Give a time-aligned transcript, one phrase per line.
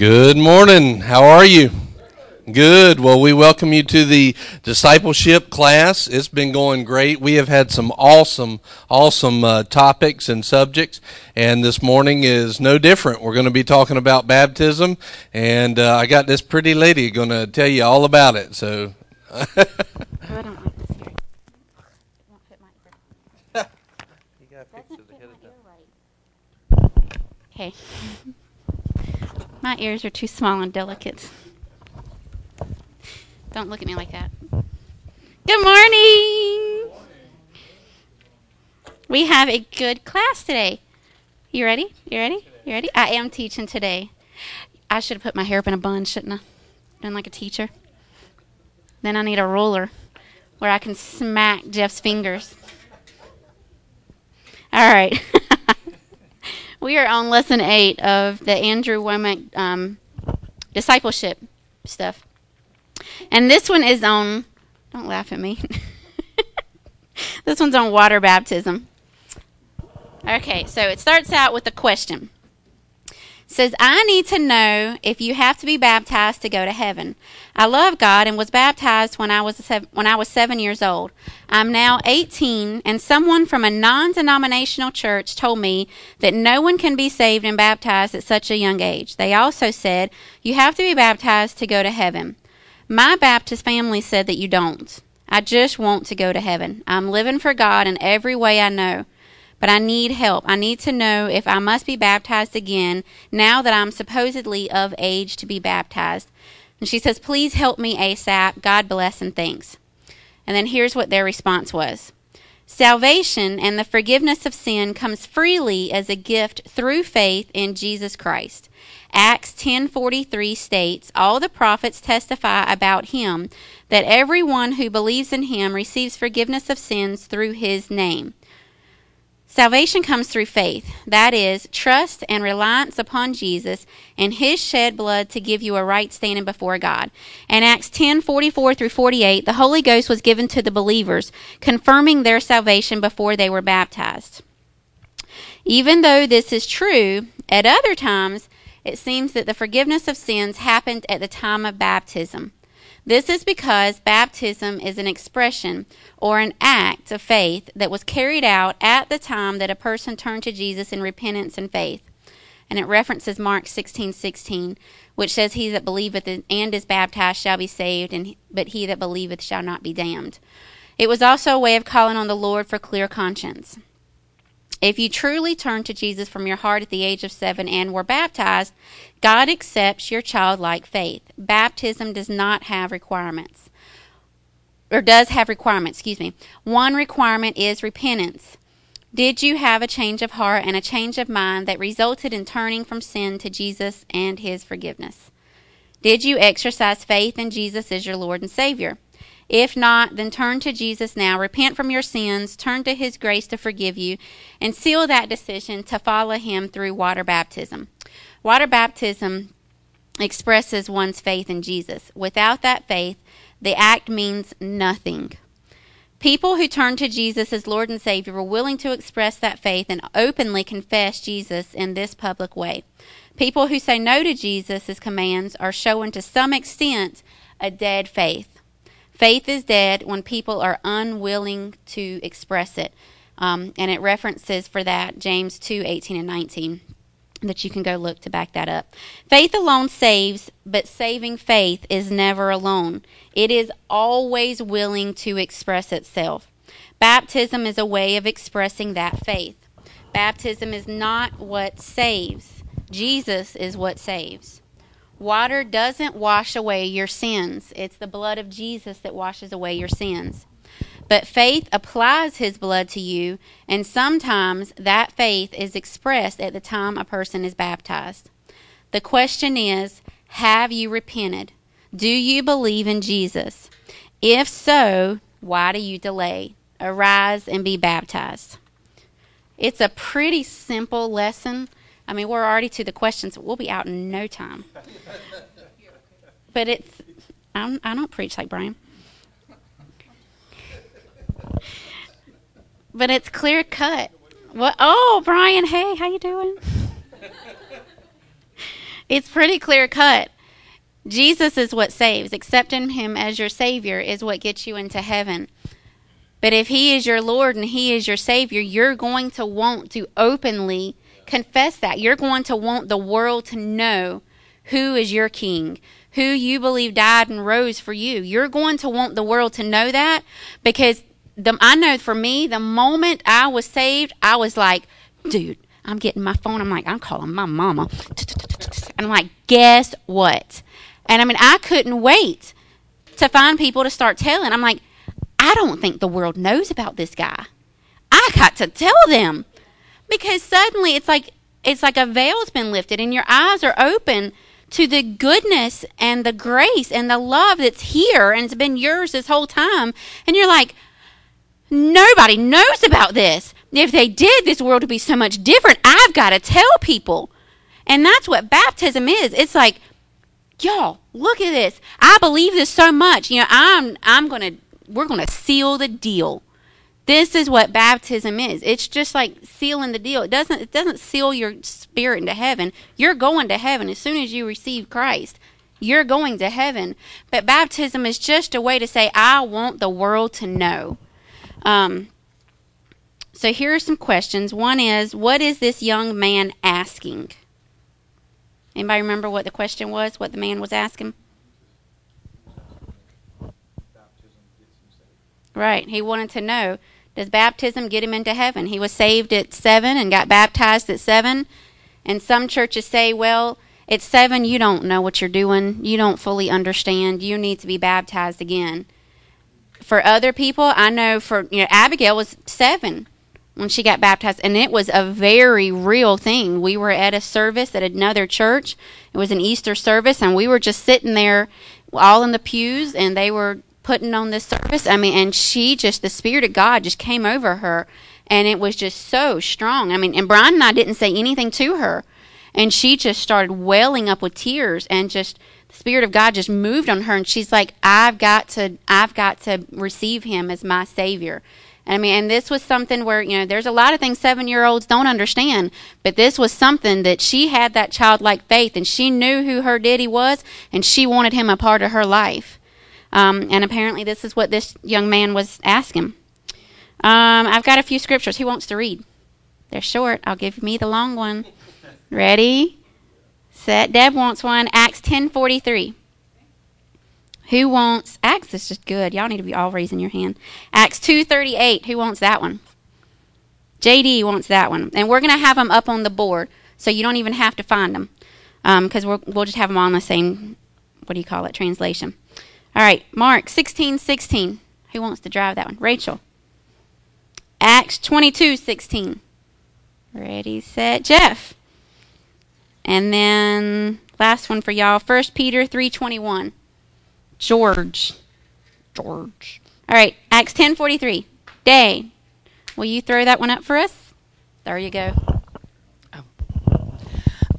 [0.00, 1.02] Good morning.
[1.02, 1.68] How are you?
[2.50, 3.00] Good.
[3.00, 6.06] Well, we welcome you to the discipleship class.
[6.06, 7.20] It's been going great.
[7.20, 11.02] We have had some awesome, awesome uh, topics and subjects,
[11.36, 13.20] and this morning is no different.
[13.20, 14.96] We're going to be talking about baptism,
[15.34, 18.54] and uh, I got this pretty lady going to tell you all about it.
[18.54, 18.94] So.
[19.30, 20.96] Oh, I don't like this
[22.30, 22.68] won't fit my.
[23.52, 23.68] Doesn't
[24.48, 26.90] fit my ear right.
[27.52, 27.74] Okay.
[29.62, 31.30] My ears are too small and delicate.
[33.52, 34.30] Don't look at me like that.
[35.46, 36.90] Good morning.
[39.08, 40.80] We have a good class today.
[41.50, 41.92] You ready?
[42.08, 42.46] You ready?
[42.64, 42.88] You ready?
[42.94, 44.10] I am teaching today.
[44.88, 46.38] I should have put my hair up in a bun, shouldn't I?
[47.02, 47.68] Been like a teacher.
[49.02, 49.90] Then I need a ruler
[50.58, 52.54] where I can smack Jeff's fingers.
[54.72, 55.20] All right.
[56.80, 59.98] we are on lesson eight of the Andrew Wommack um,
[60.72, 61.38] discipleship
[61.84, 62.26] stuff.
[63.30, 64.44] And this one is on,
[64.92, 65.60] don't laugh at me.
[67.44, 68.88] this one's on water baptism.
[70.26, 72.30] Okay, so it starts out with a question.
[73.52, 77.16] Says, I need to know if you have to be baptized to go to heaven.
[77.56, 80.80] I love God and was baptized when I was seven, when I was 7 years
[80.80, 81.10] old.
[81.48, 85.88] I'm now 18 and someone from a non-denominational church told me
[86.20, 89.16] that no one can be saved and baptized at such a young age.
[89.16, 90.10] They also said
[90.42, 92.36] you have to be baptized to go to heaven.
[92.86, 95.00] My Baptist family said that you don't.
[95.28, 96.84] I just want to go to heaven.
[96.86, 99.06] I'm living for God in every way I know
[99.60, 100.44] but I need help.
[100.46, 104.94] I need to know if I must be baptized again now that I'm supposedly of
[104.98, 106.28] age to be baptized.
[106.80, 108.62] And she says, Please help me ASAP.
[108.62, 109.76] God bless and thanks.
[110.46, 112.12] And then here's what their response was
[112.66, 118.14] Salvation and the forgiveness of sin comes freely as a gift through faith in Jesus
[118.14, 118.68] Christ.
[119.12, 123.50] Acts 10:43 states, "All the prophets testify about him
[123.88, 128.34] that everyone who believes in him receives forgiveness of sins through his name."
[129.52, 130.94] Salvation comes through faith.
[131.08, 133.84] That is, trust and reliance upon Jesus
[134.16, 137.10] and his shed blood to give you a right standing before God.
[137.48, 142.38] In Acts 10:44 through 48, the Holy Ghost was given to the believers, confirming their
[142.38, 144.42] salvation before they were baptized.
[145.64, 148.48] Even though this is true, at other times
[148.84, 152.52] it seems that the forgiveness of sins happened at the time of baptism.
[153.06, 155.86] This is because baptism is an expression
[156.18, 160.16] or an act of faith that was carried out at the time that a person
[160.16, 162.02] turned to Jesus in repentance and faith.
[162.68, 164.78] And it references Mark 16:16, 16,
[165.16, 168.98] which says, "He that believeth and is baptized shall be saved, and but he that
[168.98, 170.38] believeth shall not be damned."
[170.96, 173.78] It was also a way of calling on the Lord for clear conscience.
[174.80, 177.92] If you truly turned to Jesus from your heart at the age of seven and
[177.92, 178.72] were baptized,
[179.20, 181.22] God accepts your childlike faith.
[181.36, 183.68] Baptism does not have requirements,
[184.90, 186.32] or does have requirements, excuse me.
[186.64, 188.56] One requirement is repentance.
[189.14, 192.44] Did you have a change of heart and a change of mind that resulted in
[192.44, 195.30] turning from sin to Jesus and his forgiveness?
[196.00, 198.98] Did you exercise faith in Jesus as your Lord and Savior?
[199.50, 201.36] If not, then turn to Jesus now.
[201.36, 204.16] Repent from your sins, turn to his grace to forgive you,
[204.60, 207.88] and seal that decision to follow him through water baptism.
[208.44, 209.52] Water baptism
[210.20, 212.12] expresses one's faith in Jesus.
[212.14, 213.16] Without that faith,
[213.60, 215.32] the act means nothing.
[216.20, 219.86] People who turn to Jesus as Lord and Savior were willing to express that faith
[219.88, 222.84] and openly confess Jesus in this public way.
[223.36, 227.24] People who say no to Jesus' commands are showing to some extent
[227.58, 228.59] a dead faith.
[229.20, 232.94] Faith is dead when people are unwilling to express it.
[233.36, 236.80] Um, and it references for that James 2 18 and 19
[237.42, 238.96] that you can go look to back that up.
[239.28, 243.02] Faith alone saves, but saving faith is never alone.
[243.34, 246.50] It is always willing to express itself.
[246.98, 249.56] Baptism is a way of expressing that faith.
[250.14, 254.62] Baptism is not what saves, Jesus is what saves.
[255.20, 257.74] Water doesn't wash away your sins.
[257.76, 260.46] It's the blood of Jesus that washes away your sins.
[261.08, 263.38] But faith applies his blood to you,
[263.68, 268.30] and sometimes that faith is expressed at the time a person is baptized.
[268.92, 271.52] The question is Have you repented?
[271.94, 273.68] Do you believe in Jesus?
[274.22, 276.54] If so, why do you delay?
[276.80, 278.56] Arise and be baptized.
[279.58, 281.68] It's a pretty simple lesson
[282.10, 283.38] I mean, we're already to the questions.
[283.38, 284.64] We'll be out in no time.
[286.52, 287.02] but it's,
[287.54, 288.74] I'm, I do not preach like Brian.
[292.92, 294.10] But it's clear cut.
[294.50, 294.74] What?
[294.80, 295.66] Oh, Brian.
[295.66, 296.56] Hey, how you doing?
[299.08, 300.32] it's pretty clear cut.
[301.06, 302.32] Jesus is what saves.
[302.32, 305.48] Accepting him as your savior is what gets you into heaven.
[306.40, 309.92] But if he is your Lord and he is your savior, you're going to want
[309.92, 310.96] to openly
[311.30, 312.00] confess that.
[312.00, 314.22] You're going to want the world to know
[314.64, 315.78] who is your king,
[316.12, 318.20] who you believe died and rose for you.
[318.20, 320.22] You're going to want the world to know that
[320.62, 321.02] because
[321.36, 324.82] the, I know for me, the moment I was saved, I was like,
[325.28, 326.60] dude, I'm getting my phone.
[326.60, 327.88] I'm like, I'm calling my mama.
[328.98, 330.62] And I'm like, guess what?
[331.06, 332.52] And I mean, I couldn't wait
[333.16, 334.52] to find people to start telling.
[334.52, 334.80] I'm like,
[335.38, 337.46] I don't think the world knows about this guy.
[338.12, 339.44] I got to tell them
[340.10, 341.30] because suddenly it's like
[341.64, 344.32] it's like a veil's been lifted and your eyes are open
[344.70, 349.12] to the goodness and the grace and the love that's here and it's been yours
[349.12, 349.92] this whole time.
[350.26, 350.74] And you're like
[351.70, 353.54] nobody knows about this.
[353.72, 355.78] If they did this world would be so much different.
[355.84, 357.30] I've got to tell people.
[357.86, 359.32] And that's what baptism is.
[359.32, 359.80] It's like
[360.60, 361.80] y'all look at this.
[362.00, 363.30] I believe this so much.
[363.30, 364.52] You know i'm i'm gonna
[364.88, 366.42] we're gonna seal the deal
[367.06, 368.62] this is what baptism is.
[368.62, 370.22] It's just like sealing the deal.
[370.22, 372.72] It doesn't it doesn't seal your spirit into heaven.
[372.96, 375.38] You're going to heaven as soon as you receive Christ.
[375.80, 376.94] You're going to heaven.
[377.30, 380.98] But baptism is just a way to say I want the world to know.
[381.62, 382.08] Um,
[383.32, 384.52] so here are some questions.
[384.52, 387.32] One is what is this young man asking?
[388.76, 390.20] Anybody remember what the question was?
[390.20, 391.14] What the man was asking?
[395.60, 395.86] Right.
[395.86, 396.78] He wanted to know
[397.14, 398.64] does baptism get him into heaven?
[398.64, 401.46] He was saved at seven and got baptized at seven.
[402.02, 405.84] And some churches say, well, at seven, you don't know what you're doing.
[405.84, 407.22] You don't fully understand.
[407.22, 408.86] You need to be baptized again.
[409.82, 413.06] For other people, I know for, you know, Abigail was seven
[413.54, 416.62] when she got baptized, and it was a very real thing.
[416.62, 418.78] We were at a service at another church.
[419.12, 421.48] It was an Easter service, and we were just sitting there
[421.92, 424.86] all in the pews, and they were putting on this service.
[424.86, 427.86] I mean, and she just, the Spirit of God just came over her,
[428.26, 429.92] and it was just so strong.
[429.92, 432.04] I mean, and Brian and I didn't say anything to her,
[432.54, 435.38] and she just started welling up with tears, and just
[435.68, 439.14] the Spirit of God just moved on her, and she's like, "I've got to, I've
[439.14, 441.42] got to receive Him as my Savior."
[441.86, 444.46] I mean, and this was something where, you know, there's a lot of things seven
[444.46, 445.72] year olds don't understand,
[446.04, 449.78] but this was something that she had that childlike faith and she knew who her
[449.78, 452.59] daddy was and she wanted him a part of her life.
[453.12, 456.14] Um, and apparently, this is what this young man was asking.
[457.02, 458.36] Um, I've got a few scriptures.
[458.36, 459.04] Who wants to read?
[459.70, 460.20] They're short.
[460.24, 461.46] I'll give me the long one.
[462.10, 462.78] Ready?
[463.50, 463.92] Set.
[463.92, 464.68] Deb wants one.
[464.72, 465.94] Acts ten forty three.
[467.50, 469.12] Who wants Acts This is just good.
[469.12, 470.38] Y'all need to be all raising your hand.
[470.72, 471.86] Acts two thirty eight.
[471.86, 472.60] Who wants that one?
[473.80, 477.02] JD wants that one, and we're gonna have them up on the board, so you
[477.02, 478.10] don't even have to find them,
[478.62, 480.56] because um, we'll just have them on the same.
[481.06, 481.54] What do you call it?
[481.54, 482.14] Translation.
[482.74, 484.60] All right, Mark 16, 16.
[484.92, 485.78] Who wants to drive that one?
[485.80, 486.20] Rachel.
[487.60, 489.20] Acts 22, 16.
[490.14, 491.54] Ready, set, Jeff.
[492.84, 496.52] And then last one for y'all, 1 Peter 3.21.
[497.38, 498.14] George.
[498.94, 499.60] George.
[499.88, 501.24] All right, Acts 10.43.
[501.64, 502.06] Day.
[502.76, 504.14] Will you throw that one up for us?
[504.64, 505.29] There you go.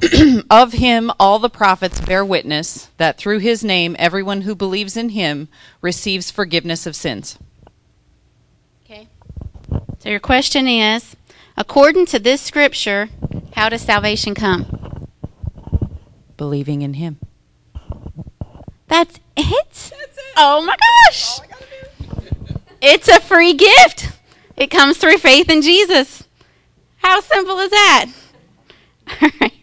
[0.50, 5.10] of him all the prophets bear witness that through his name everyone who believes in
[5.10, 5.48] him
[5.82, 7.38] receives forgiveness of sins.
[8.86, 9.08] Okay.
[10.00, 11.16] So your question is
[11.56, 13.10] according to this scripture,
[13.54, 15.08] how does salvation come?
[16.38, 17.20] Believing in him.
[18.88, 19.48] That's it?
[19.72, 20.34] That's it.
[20.38, 20.76] Oh my
[21.08, 21.40] gosh.
[22.82, 24.10] It's a free gift.
[24.58, 26.24] It comes through faith in Jesus.
[26.98, 28.06] How simple is that?
[29.22, 29.61] All right.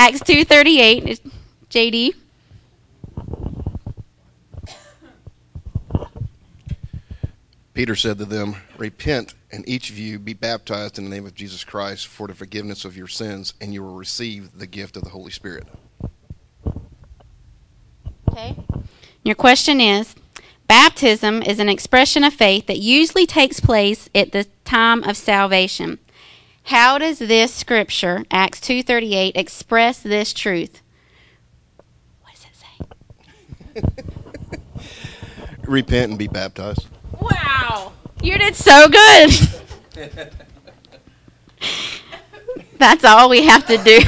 [0.00, 1.28] Acts 2.38
[1.70, 2.14] JD.
[7.74, 11.34] Peter said to them, Repent, and each of you be baptized in the name of
[11.34, 15.02] Jesus Christ for the forgiveness of your sins, and you will receive the gift of
[15.02, 15.66] the Holy Spirit.
[18.30, 18.54] Okay.
[19.24, 20.14] Your question is
[20.68, 25.98] Baptism is an expression of faith that usually takes place at the time of salvation.
[26.68, 30.82] How does this scripture, Acts 2:38, express this truth?
[32.20, 33.82] What does it
[34.76, 34.82] say?
[35.66, 36.86] Repent and be baptized.
[37.18, 37.94] Wow.
[38.22, 39.30] You did so good.
[42.76, 44.00] That's all we have to do.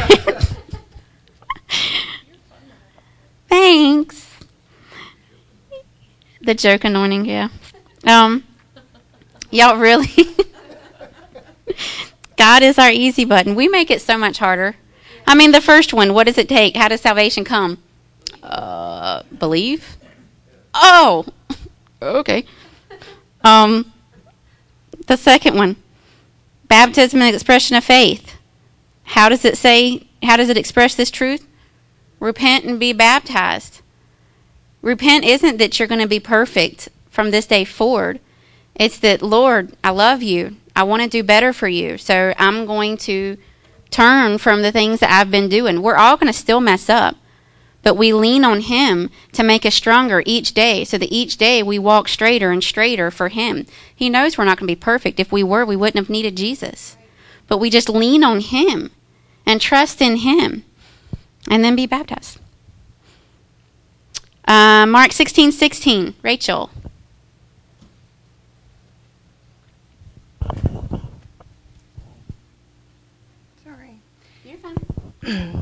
[3.48, 4.36] Thanks.
[6.42, 7.48] The joke anointing, yeah.
[8.06, 8.44] Um
[9.50, 10.10] y'all really
[12.40, 13.54] God is our easy button.
[13.54, 14.76] We make it so much harder.
[15.26, 16.74] I mean, the first one, what does it take?
[16.74, 17.82] How does salvation come?
[18.42, 19.98] Uh, believe?
[20.72, 21.26] Oh,
[22.02, 22.46] okay.
[23.44, 23.92] Um,
[25.06, 25.76] the second one,
[26.66, 28.38] baptism and expression of faith.
[29.02, 31.46] How does it say, how does it express this truth?
[32.20, 33.82] Repent and be baptized.
[34.80, 38.18] Repent isn't that you're going to be perfect from this day forward.
[38.74, 40.56] It's that, Lord, I love you.
[40.80, 41.98] I want to do better for you.
[41.98, 43.36] So I'm going to
[43.90, 45.82] turn from the things that I've been doing.
[45.82, 47.16] We're all going to still mess up,
[47.82, 51.62] but we lean on Him to make us stronger each day so that each day
[51.62, 53.66] we walk straighter and straighter for Him.
[53.94, 55.20] He knows we're not going to be perfect.
[55.20, 56.96] If we were, we wouldn't have needed Jesus.
[57.46, 58.90] But we just lean on Him
[59.44, 60.64] and trust in Him
[61.46, 62.38] and then be baptized.
[64.48, 66.14] Uh, Mark 16 16.
[66.22, 66.70] Rachel.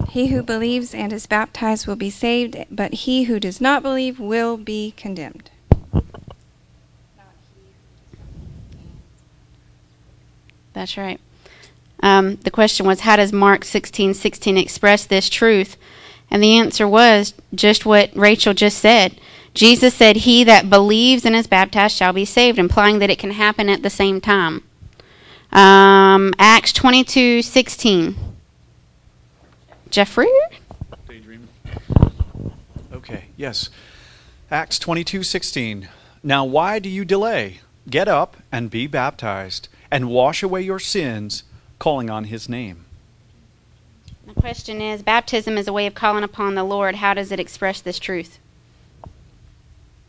[0.09, 4.19] He who believes and is baptized will be saved, but he who does not believe
[4.19, 5.51] will be condemned.
[10.73, 11.21] That's right.
[12.01, 15.77] Um, the question was, how does Mark 16 16 express this truth?
[16.31, 19.21] And the answer was just what Rachel just said.
[19.55, 23.33] Jesus said, He that believes and is baptized shall be saved, implying that it can
[23.33, 24.63] happen at the same time.
[25.51, 28.28] Um, Acts 22 16.
[29.91, 30.29] Jeffrey?
[31.09, 31.49] Daydream.
[32.93, 33.71] Okay, yes.
[34.51, 35.89] Acts 22:16.
[36.23, 37.61] Now why do you delay?
[37.89, 41.45] Get up and be baptized and wash away your sins,
[41.79, 42.85] calling on his name.
[44.27, 46.97] The question is baptism is a way of calling upon the Lord.
[46.97, 48.39] How does it express this truth?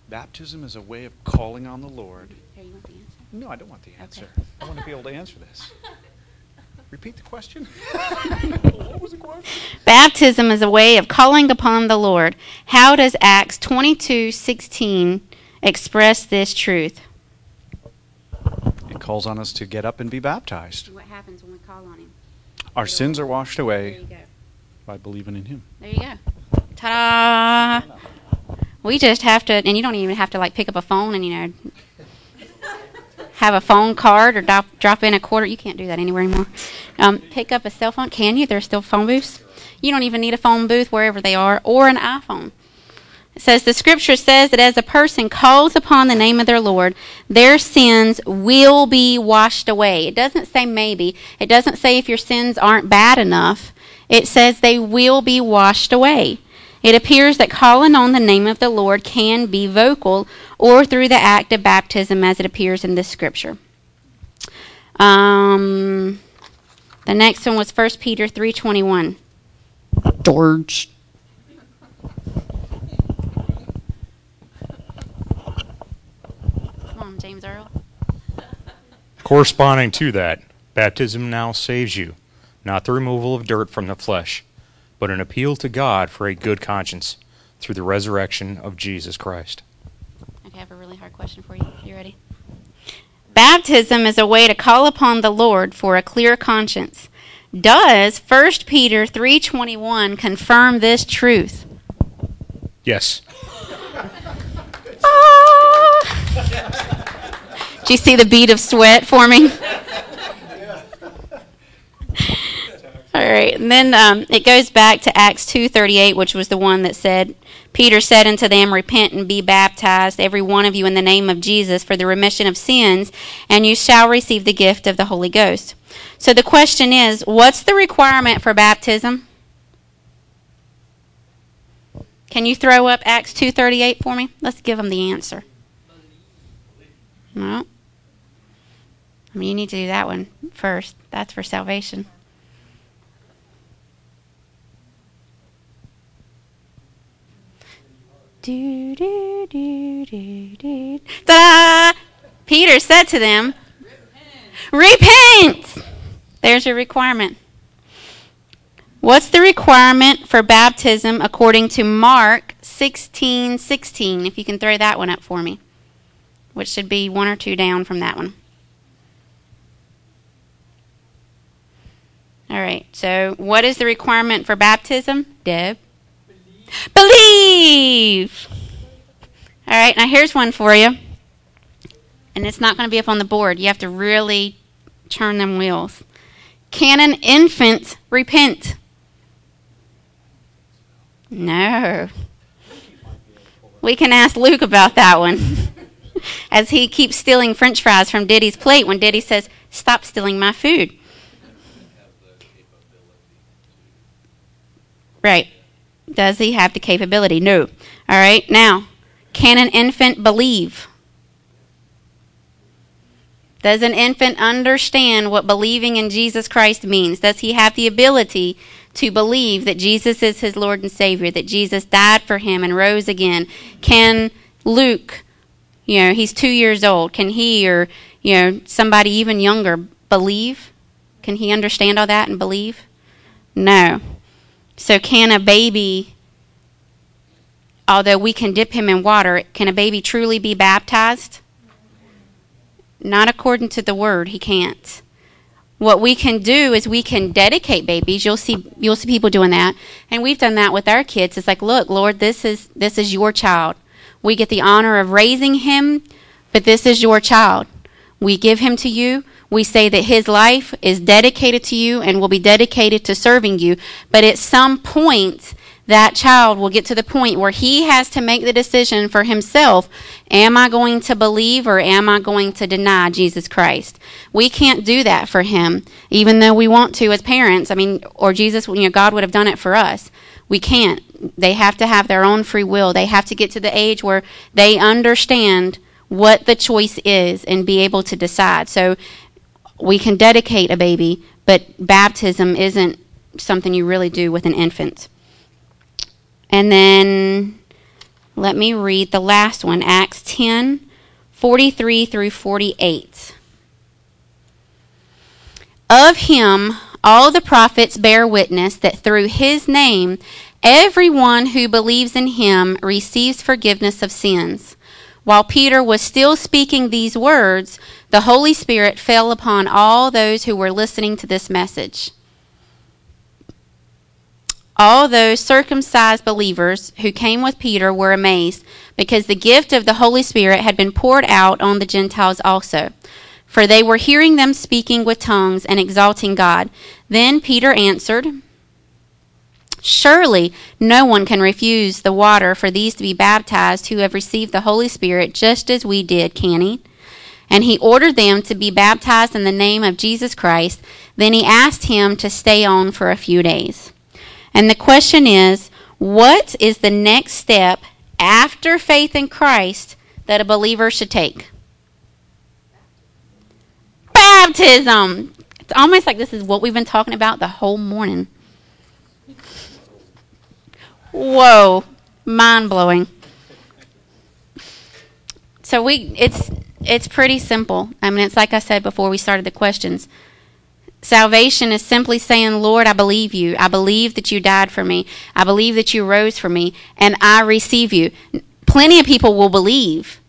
[0.09, 2.33] Baptism is a way of calling on the Lord.
[2.55, 3.15] Here, you want the answer?
[3.31, 4.27] No, I don't want the answer.
[4.33, 4.47] Okay.
[4.61, 5.71] I want to be able to answer this.
[6.91, 7.65] Repeat the question.
[7.91, 9.61] what was the question?
[9.85, 12.35] Baptism is a way of calling upon the Lord.
[12.65, 15.21] How does Acts 22:16
[15.61, 17.01] express this truth?
[18.89, 20.91] It calls on us to get up and be baptized.
[20.91, 22.11] What happens when we call on him?
[22.75, 24.07] Our sins are washed away
[24.87, 25.61] by believing in him.
[25.79, 26.13] There you go.
[26.75, 27.95] Ta-da!
[28.81, 31.13] We just have to, and you don't even have to like pick up a phone
[31.13, 31.53] and you know
[33.39, 35.45] have a phone card or drop drop in a quarter.
[35.45, 36.47] You can't do that anywhere anymore.
[36.97, 38.09] Um, pick up a cell phone.
[38.09, 38.45] Can you?
[38.45, 39.41] There's still phone booths.
[39.81, 42.51] You don't even need a phone booth wherever they are, or an iPhone.
[43.33, 46.59] It says the scripture says that as a person calls upon the name of their
[46.59, 46.95] Lord,
[47.29, 50.07] their sins will be washed away.
[50.07, 51.15] It doesn't say maybe.
[51.39, 53.71] It doesn't say if your sins aren't bad enough.
[54.09, 56.39] It says they will be washed away.
[56.81, 61.09] It appears that calling on the name of the Lord can be vocal or through
[61.09, 63.57] the act of baptism as it appears in this scripture.
[64.97, 66.19] Um,
[67.05, 69.17] the next one was 1 Peter 3:21.
[70.23, 70.89] George.
[76.87, 77.69] Come on, James Earl.
[79.23, 80.41] Corresponding to that,
[80.73, 82.15] baptism now saves you,
[82.63, 84.43] not the removal of dirt from the flesh,
[84.99, 87.17] but an appeal to God for a good conscience
[87.59, 89.63] through the resurrection of Jesus Christ.
[90.45, 91.65] Okay, I have a really hard question for you.
[91.83, 92.15] You ready?
[93.33, 97.07] Baptism is a way to call upon the Lord for a clear conscience.
[97.57, 101.65] Does 1 Peter 3:21 confirm this truth?
[102.83, 103.21] Yes.
[105.03, 106.15] Ah!
[107.85, 109.51] Do you see the bead of sweat forming?
[113.11, 116.47] All right, and then um, it goes back to Acts two thirty eight, which was
[116.47, 117.33] the one that said,
[117.73, 121.27] "Peter said unto them, Repent and be baptized, every one of you, in the name
[121.27, 123.11] of Jesus, for the remission of sins,
[123.49, 125.73] and you shall receive the gift of the Holy Ghost."
[126.19, 129.27] So the question is, what's the requirement for baptism?
[132.29, 134.29] Can you throw up Acts two thirty eight for me?
[134.39, 135.43] Let's give them the answer.
[137.33, 137.65] No.
[139.33, 140.95] I mean, you need to do that one first.
[141.09, 142.05] That's for salvation.
[148.41, 150.99] Do, do, do, do, do.
[151.25, 151.99] Ta-da!
[152.45, 153.53] Peter said to them,
[154.71, 155.05] Repent!
[155.65, 155.85] Repent!
[156.41, 157.37] There's your requirement.
[159.01, 164.25] What's the requirement for baptism according to Mark 16 16?
[164.25, 165.59] If you can throw that one up for me,
[166.53, 168.33] which should be one or two down from that one.
[172.49, 175.77] All right, so what is the requirement for baptism, Deb?
[176.93, 178.47] Believe.
[179.67, 180.97] All right, now here's one for you.
[182.35, 183.59] And it's not going to be up on the board.
[183.59, 184.57] You have to really
[185.09, 186.03] turn them wheels.
[186.71, 188.75] Can an infant repent?
[191.29, 192.09] No.
[193.81, 195.39] We can ask Luke about that one.
[196.51, 200.51] As he keeps stealing french fries from Diddy's plate when Diddy says, Stop stealing my
[200.51, 200.97] food.
[205.23, 205.47] Right.
[206.11, 207.39] Does he have the capability?
[207.39, 207.61] No.
[207.61, 207.69] All
[208.17, 208.49] right.
[208.49, 208.87] Now,
[209.33, 210.87] can an infant believe?
[213.61, 217.19] Does an infant understand what believing in Jesus Christ means?
[217.19, 218.57] Does he have the ability
[218.93, 222.75] to believe that Jesus is his Lord and Savior, that Jesus died for him and
[222.75, 223.47] rose again?
[223.81, 224.31] Can
[224.63, 225.23] Luke,
[225.85, 227.89] you know, he's two years old, can he or,
[228.21, 230.71] you know, somebody even younger believe?
[231.21, 232.83] Can he understand all that and believe?
[233.55, 233.99] No.
[234.79, 236.15] So, can a baby,
[237.85, 241.41] although we can dip him in water, can a baby truly be baptized?
[243.01, 245.01] Not according to the word, he can't.
[245.79, 248.23] What we can do is we can dedicate babies.
[248.23, 249.75] You'll see you'll see people doing that.
[250.09, 251.37] And we've done that with our kids.
[251.37, 253.75] It's like, look, Lord, this is this is your child.
[254.23, 256.03] We get the honor of raising him,
[256.53, 257.67] but this is your child.
[258.21, 259.25] We give him to you.
[259.49, 263.59] We say that his life is dedicated to you and will be dedicated to serving
[263.59, 263.77] you.
[264.11, 265.55] But at some point,
[265.89, 269.23] that child will get to the point where he has to make the decision for
[269.23, 269.89] himself
[270.29, 273.97] am I going to believe or am I going to deny Jesus Christ?
[274.31, 277.71] We can't do that for him, even though we want to as parents.
[277.71, 280.11] I mean, or Jesus, you know, God would have done it for us.
[280.47, 281.01] We can't.
[281.35, 282.93] They have to have their own free will.
[282.93, 284.21] They have to get to the age where
[284.53, 288.69] they understand what the choice is and be able to decide.
[288.69, 288.95] So
[289.81, 292.99] we can dedicate a baby, but baptism isn't
[293.37, 295.07] something you really do with an infant.
[296.49, 297.59] And then
[298.35, 300.81] let me read the last one Acts 10
[301.31, 303.35] 43 through 48.
[305.89, 310.17] Of him, all the prophets bear witness that through his name,
[310.61, 314.75] everyone who believes in him receives forgiveness of sins.
[315.29, 317.77] While Peter was still speaking these words,
[318.09, 322.09] the Holy Spirit fell upon all those who were listening to this message.
[324.75, 328.65] All those circumcised believers who came with Peter were amazed
[328.97, 332.91] because the gift of the Holy Spirit had been poured out on the Gentiles also.
[333.45, 336.71] For they were hearing them speaking with tongues and exalting God.
[337.07, 338.25] Then Peter answered,
[339.81, 344.51] Surely no one can refuse the water for these to be baptized who have received
[344.51, 346.81] the Holy Spirit just as we did, can he?
[347.49, 350.81] And he ordered them to be baptized in the name of Jesus Christ.
[351.15, 353.91] Then he asked him to stay on for a few days.
[354.53, 357.81] And the question is what is the next step
[358.19, 361.49] after faith in Christ that a believer should take?
[364.13, 365.33] Baptism.
[365.59, 368.27] It's almost like this is what we've been talking about the whole morning.
[371.11, 371.83] Whoa,
[372.25, 373.07] mind blowing.
[375.63, 377.89] So we it's it's pretty simple.
[378.01, 380.07] I mean, it's like I said before we started the questions.
[381.01, 383.55] Salvation is simply saying, Lord, I believe you.
[383.57, 385.05] I believe that you died for me.
[385.35, 388.11] I believe that you rose for me, and I receive you.
[388.65, 390.19] Plenty of people will believe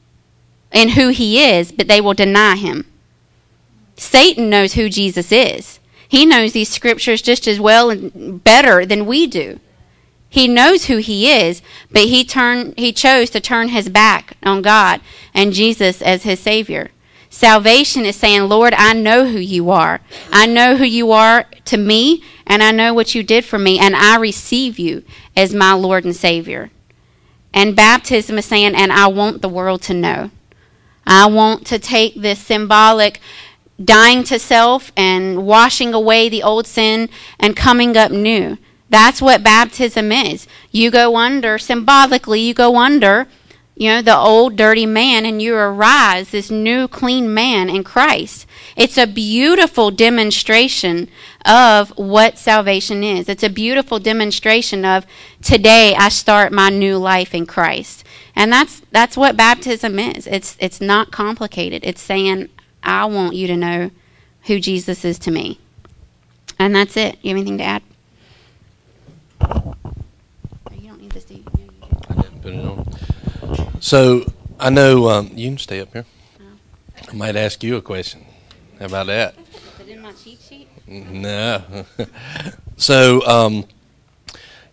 [0.72, 2.86] in who he is, but they will deny him.
[3.96, 5.80] Satan knows who Jesus is.
[6.08, 9.58] He knows these scriptures just as well and better than we do.
[10.30, 14.62] He knows who he is, but he turned he chose to turn his back on
[14.62, 15.00] God
[15.34, 16.90] and Jesus as his savior.
[17.28, 20.00] Salvation is saying, Lord, I know who you are.
[20.32, 23.78] I know who you are to me, and I know what you did for me,
[23.78, 25.04] and I receive you
[25.36, 26.70] as my Lord and Savior.
[27.52, 30.30] And baptism is saying, and I want the world to know.
[31.06, 33.20] I want to take this symbolic
[33.82, 38.58] dying to self and washing away the old sin and coming up new.
[38.90, 40.46] That's what baptism is.
[40.70, 43.26] You go under, symbolically, you go under
[43.81, 48.46] you know, the old dirty man, and you arise this new clean man in Christ.
[48.76, 51.09] It's a beautiful demonstration
[51.46, 53.26] of what salvation is.
[53.26, 55.07] It's a beautiful demonstration of
[55.40, 58.05] today I start my new life in Christ.
[58.37, 60.26] And that's that's what baptism is.
[60.26, 61.83] It's it's not complicated.
[61.83, 62.50] It's saying
[62.83, 63.92] I want you to know
[64.42, 65.59] who Jesus is to me.
[66.59, 67.16] And that's it.
[67.22, 67.83] You have anything to add?
[69.40, 71.44] You don't need this, do you?
[72.09, 73.81] I didn't put it on.
[73.81, 74.24] So
[74.59, 76.05] I know um, you can stay up here.
[77.09, 78.24] I might ask you a question.
[78.79, 79.35] How about that?
[79.81, 80.68] Is it in my cheat sheet?
[80.87, 81.85] No.
[82.76, 83.64] so, um,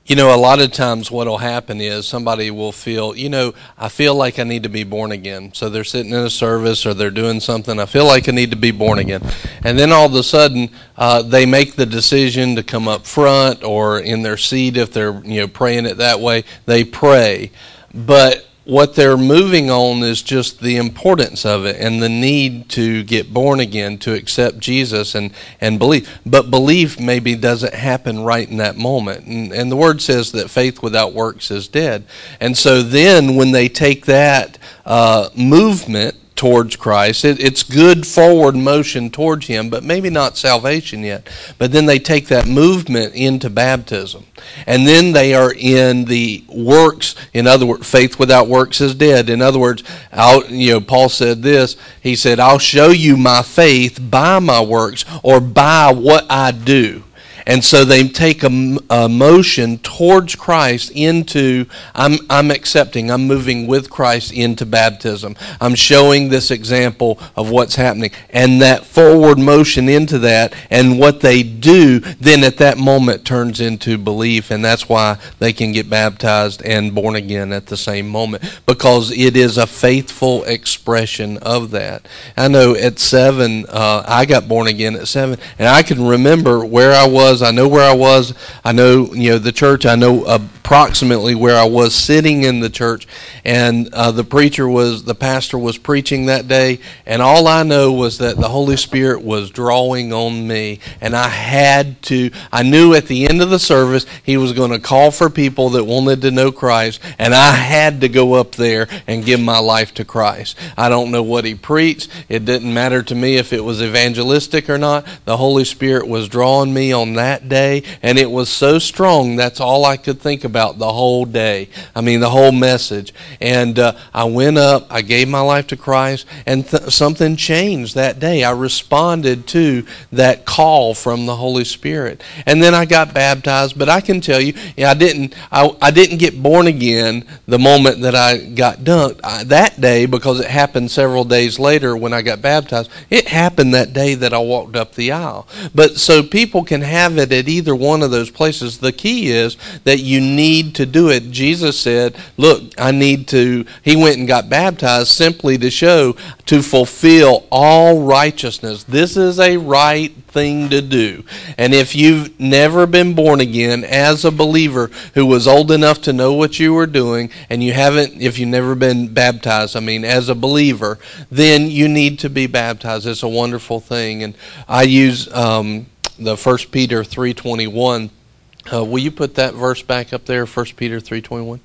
[0.07, 3.53] You know, a lot of times what will happen is somebody will feel, you know,
[3.77, 5.53] I feel like I need to be born again.
[5.53, 7.77] So they're sitting in a service or they're doing something.
[7.77, 9.21] I feel like I need to be born again.
[9.65, 13.65] And then all of a sudden, uh, they make the decision to come up front
[13.65, 16.45] or in their seat if they're, you know, praying it that way.
[16.65, 17.51] They pray.
[17.93, 23.01] But what they're moving on is just the importance of it and the need to
[23.03, 26.19] get born again, to accept Jesus and, and believe.
[26.25, 29.25] But belief maybe doesn't happen right in that moment.
[29.25, 32.05] And, and the word says that faith without works is dead.
[32.41, 37.25] And so then when they take that uh, movement towards Christ.
[37.25, 41.27] It, it's good forward motion towards Him, but maybe not salvation yet.
[41.57, 44.25] But then they take that movement into baptism.
[44.65, 47.15] And then they are in the works.
[47.33, 49.29] In other words, faith without works is dead.
[49.29, 49.83] In other words,
[50.49, 51.75] you know, Paul said this.
[52.01, 57.03] He said, I'll show you my faith by my works or by what I do.
[57.47, 63.67] And so they take a, a, motion towards Christ into, I'm, I'm accepting, I'm moving
[63.67, 65.37] with Christ into baptism.
[65.61, 68.11] I'm showing this example of what's happening.
[68.31, 73.61] And that forward motion into that and what they do, then at that moment turns
[73.61, 74.51] into belief.
[74.51, 79.09] And that's why they can get baptized and born again at the same moment because
[79.17, 82.05] it is a faithful expression of that.
[82.35, 86.65] I know at seven, uh, I got born again at seven, and I can remember
[86.65, 87.47] where I was was.
[87.47, 88.33] I know where I was.
[88.63, 89.85] I know, you know, the church.
[89.85, 93.07] I know uh, approximately where I was sitting in the church.
[93.45, 96.79] And uh, the preacher was, the pastor was preaching that day.
[97.05, 100.81] And all I know was that the Holy Spirit was drawing on me.
[100.99, 104.71] And I had to, I knew at the end of the service, he was going
[104.71, 106.99] to call for people that wanted to know Christ.
[107.17, 110.57] And I had to go up there and give my life to Christ.
[110.75, 112.11] I don't know what he preached.
[112.27, 115.07] It didn't matter to me if it was evangelistic or not.
[115.23, 119.35] The Holy Spirit was drawing me on that that day, and it was so strong,
[119.35, 121.69] that's all I could think about the whole day.
[121.95, 123.13] I mean, the whole message.
[123.39, 127.95] And uh, I went up, I gave my life to Christ, and th- something changed
[127.95, 128.43] that day.
[128.43, 132.23] I responded to that call from the Holy Spirit.
[132.45, 136.17] And then I got baptized, but I can tell you, I didn't, I, I didn't
[136.17, 139.19] get born again the moment that I got dunked.
[139.23, 143.73] I, that day, because it happened several days later when I got baptized, it happened
[143.73, 145.47] that day that I walked up the aisle.
[145.75, 148.79] But so people can have it at either one of those places.
[148.79, 151.31] The key is that you need to do it.
[151.31, 156.61] Jesus said, Look, I need to, he went and got baptized simply to show, to
[156.61, 158.83] fulfill all righteousness.
[158.83, 161.23] This is a right thing to do.
[161.57, 166.13] And if you've never been born again as a believer who was old enough to
[166.13, 170.05] know what you were doing, and you haven't, if you've never been baptized, I mean,
[170.05, 173.07] as a believer, then you need to be baptized.
[173.07, 174.23] It's a wonderful thing.
[174.23, 174.35] And
[174.67, 175.87] I use, um,
[176.19, 178.09] the First Peter three twenty one.
[178.71, 181.61] Uh, will you put that verse back up there, First Peter three twenty one?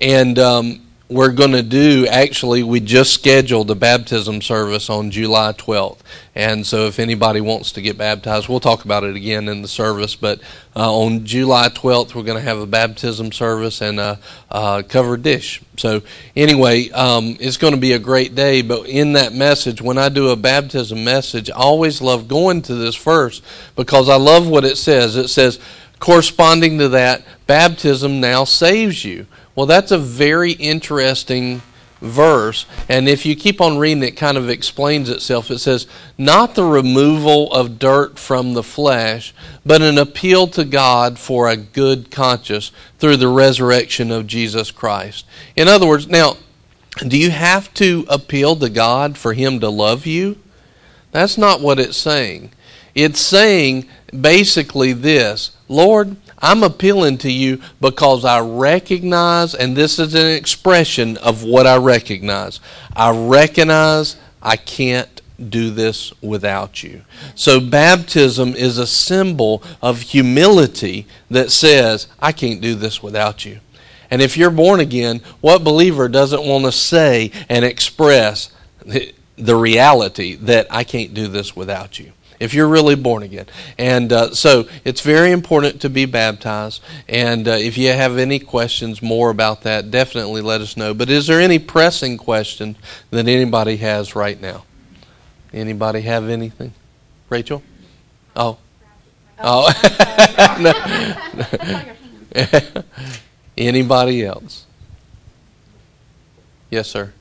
[0.00, 5.52] And um, we're going to do actually we just scheduled a baptism service on July
[5.52, 6.00] 12th
[6.34, 9.68] and so if anybody wants to get baptized we'll talk about it again in the
[9.68, 10.14] service.
[10.14, 10.40] But
[10.76, 14.18] uh, on July 12th we're going to have a baptism service and a,
[14.50, 15.62] a covered dish.
[15.78, 16.02] So
[16.36, 18.60] anyway um, it's going to be a great day.
[18.60, 22.74] But in that message when I do a baptism message I always love going to
[22.74, 23.40] this verse
[23.76, 25.16] because I love what it says.
[25.16, 25.58] It says
[25.98, 29.26] corresponding to that baptism now saves you
[29.58, 31.62] well, that's a very interesting
[32.00, 32.64] verse.
[32.88, 35.50] And if you keep on reading, it kind of explains itself.
[35.50, 39.34] It says, Not the removal of dirt from the flesh,
[39.66, 45.26] but an appeal to God for a good conscience through the resurrection of Jesus Christ.
[45.56, 46.36] In other words, now,
[47.08, 50.38] do you have to appeal to God for Him to love you?
[51.10, 52.52] That's not what it's saying.
[52.98, 60.16] It's saying basically this Lord, I'm appealing to you because I recognize, and this is
[60.16, 62.58] an expression of what I recognize.
[62.96, 67.02] I recognize I can't do this without you.
[67.36, 73.60] So, baptism is a symbol of humility that says, I can't do this without you.
[74.10, 78.50] And if you're born again, what believer doesn't want to say and express
[78.84, 82.12] the reality that I can't do this without you?
[82.40, 83.46] If you're really born again.
[83.78, 86.82] And uh, so it's very important to be baptized.
[87.08, 90.94] And uh, if you have any questions more about that, definitely let us know.
[90.94, 92.76] But is there any pressing question
[93.10, 94.64] that anybody has right now?
[95.52, 96.74] Anybody have anything?
[97.28, 97.62] Rachel?
[98.36, 98.58] Oh.
[99.40, 99.72] Oh.
[103.56, 104.66] Anybody else?
[106.70, 107.12] Yes, sir.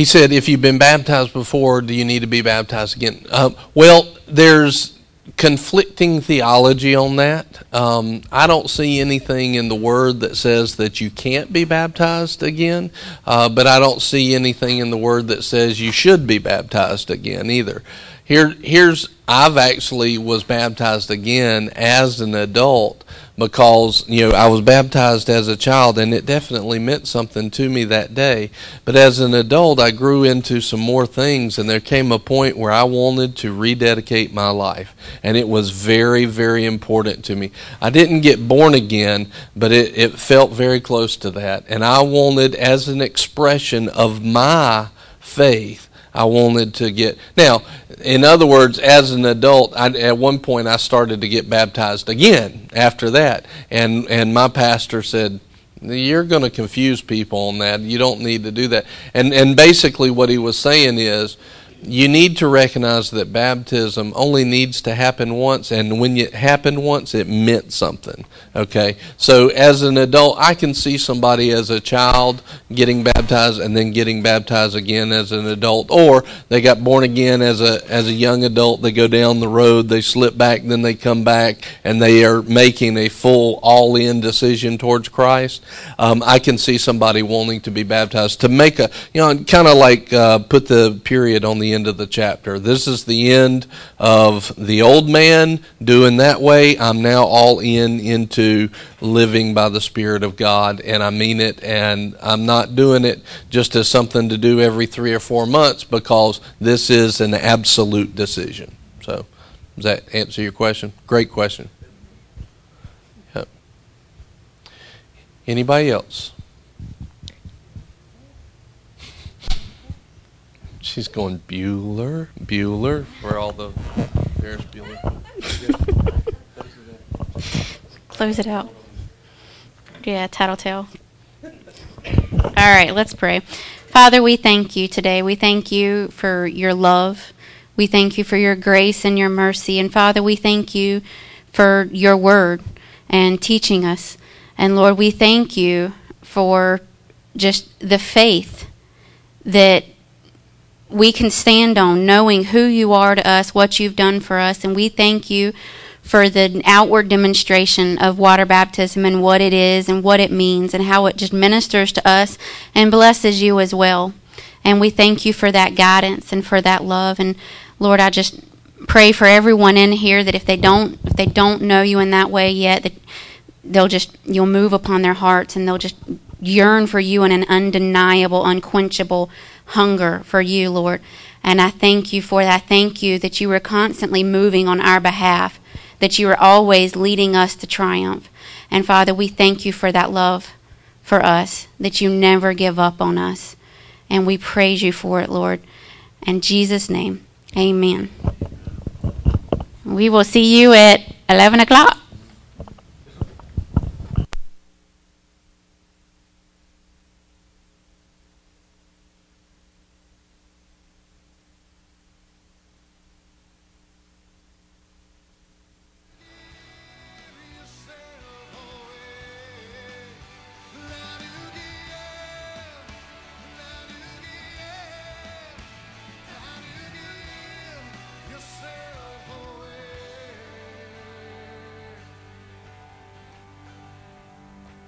[0.00, 3.26] He said, if you've been baptized before, do you need to be baptized again?
[3.28, 4.98] Uh, well, there's
[5.36, 7.62] conflicting theology on that.
[7.70, 12.42] Um, I don't see anything in the Word that says that you can't be baptized
[12.42, 12.92] again,
[13.26, 17.10] uh, but I don't see anything in the Word that says you should be baptized
[17.10, 17.82] again either.
[18.30, 23.02] Here, here's I've actually was baptized again as an adult
[23.36, 27.68] because you know I was baptized as a child and it definitely meant something to
[27.68, 28.52] me that day.
[28.84, 32.56] But as an adult, I grew into some more things, and there came a point
[32.56, 37.50] where I wanted to rededicate my life, and it was very, very important to me.
[37.82, 42.02] I didn't get born again, but it, it felt very close to that, and I
[42.02, 44.86] wanted, as an expression of my
[45.18, 47.62] faith, I wanted to get now.
[48.02, 52.08] In other words, as an adult, I, at one point I started to get baptized
[52.08, 52.68] again.
[52.74, 55.40] After that, and and my pastor said,
[55.80, 57.80] "You're going to confuse people on that.
[57.80, 61.36] You don't need to do that." And and basically what he was saying is,
[61.82, 66.82] you need to recognize that baptism only needs to happen once, and when it happened
[66.82, 68.24] once, it meant something.
[68.54, 68.96] Okay?
[69.16, 73.92] So, as an adult, I can see somebody as a child getting baptized and then
[73.92, 78.12] getting baptized again as an adult, or they got born again as a as a
[78.12, 78.82] young adult.
[78.82, 82.42] They go down the road, they slip back, then they come back, and they are
[82.42, 85.64] making a full all-in decision towards Christ.
[85.98, 89.66] Um, I can see somebody wanting to be baptized to make a you know kind
[89.66, 92.58] of like uh, put the period on the end of the chapter.
[92.58, 93.66] This is the end
[93.98, 96.78] of the old man doing that way.
[96.78, 98.68] I'm now all in into
[99.00, 103.22] living by the Spirit of God, and I mean it, and I'm not doing it
[103.48, 108.14] just as something to do every three or four months because this is an absolute
[108.14, 108.74] decision.
[109.02, 109.26] So,
[109.76, 110.92] does that answer your question?
[111.06, 111.68] Great question.
[113.34, 113.48] Yep.
[115.46, 116.32] Anybody else?
[120.90, 123.04] She's going Bueller, Bueller.
[123.22, 123.70] Where all the
[124.40, 125.22] Ferris Bueller?
[128.08, 128.74] Close it out.
[130.02, 130.88] Yeah, tattletale.
[131.44, 133.38] All right, let's pray.
[133.86, 135.22] Father, we thank you today.
[135.22, 137.32] We thank you for your love.
[137.76, 139.78] We thank you for your grace and your mercy.
[139.78, 141.02] And Father, we thank you
[141.52, 142.64] for your word
[143.08, 144.18] and teaching us.
[144.58, 146.80] And Lord, we thank you for
[147.36, 148.66] just the faith
[149.44, 149.84] that
[150.90, 154.64] we can stand on, knowing who you are to us, what you've done for us.
[154.64, 155.52] And we thank you
[156.02, 160.74] for the outward demonstration of water baptism and what it is and what it means
[160.74, 162.36] and how it just ministers to us
[162.74, 164.12] and blesses you as well.
[164.64, 167.20] And we thank you for that guidance and for that love.
[167.20, 167.36] And
[167.78, 168.40] Lord, I just
[168.88, 172.10] pray for everyone in here that if they don't if they don't know you in
[172.10, 172.94] that way yet, that
[173.62, 175.96] they'll just you'll move upon their hearts and they'll just
[176.40, 179.30] yearn for you in an undeniable, unquenchable
[179.70, 181.00] hunger for you, Lord.
[181.42, 182.54] And I thank you for that.
[182.54, 185.58] I thank you that you are constantly moving on our behalf,
[185.98, 188.28] that you are always leading us to triumph.
[188.70, 190.52] And Father, we thank you for that love
[191.02, 193.56] for us, that you never give up on us.
[194.08, 195.60] And we praise you for it, Lord.
[196.26, 197.24] In Jesus' name,
[197.56, 198.10] amen.
[199.84, 201.99] We will see you at 11 o'clock.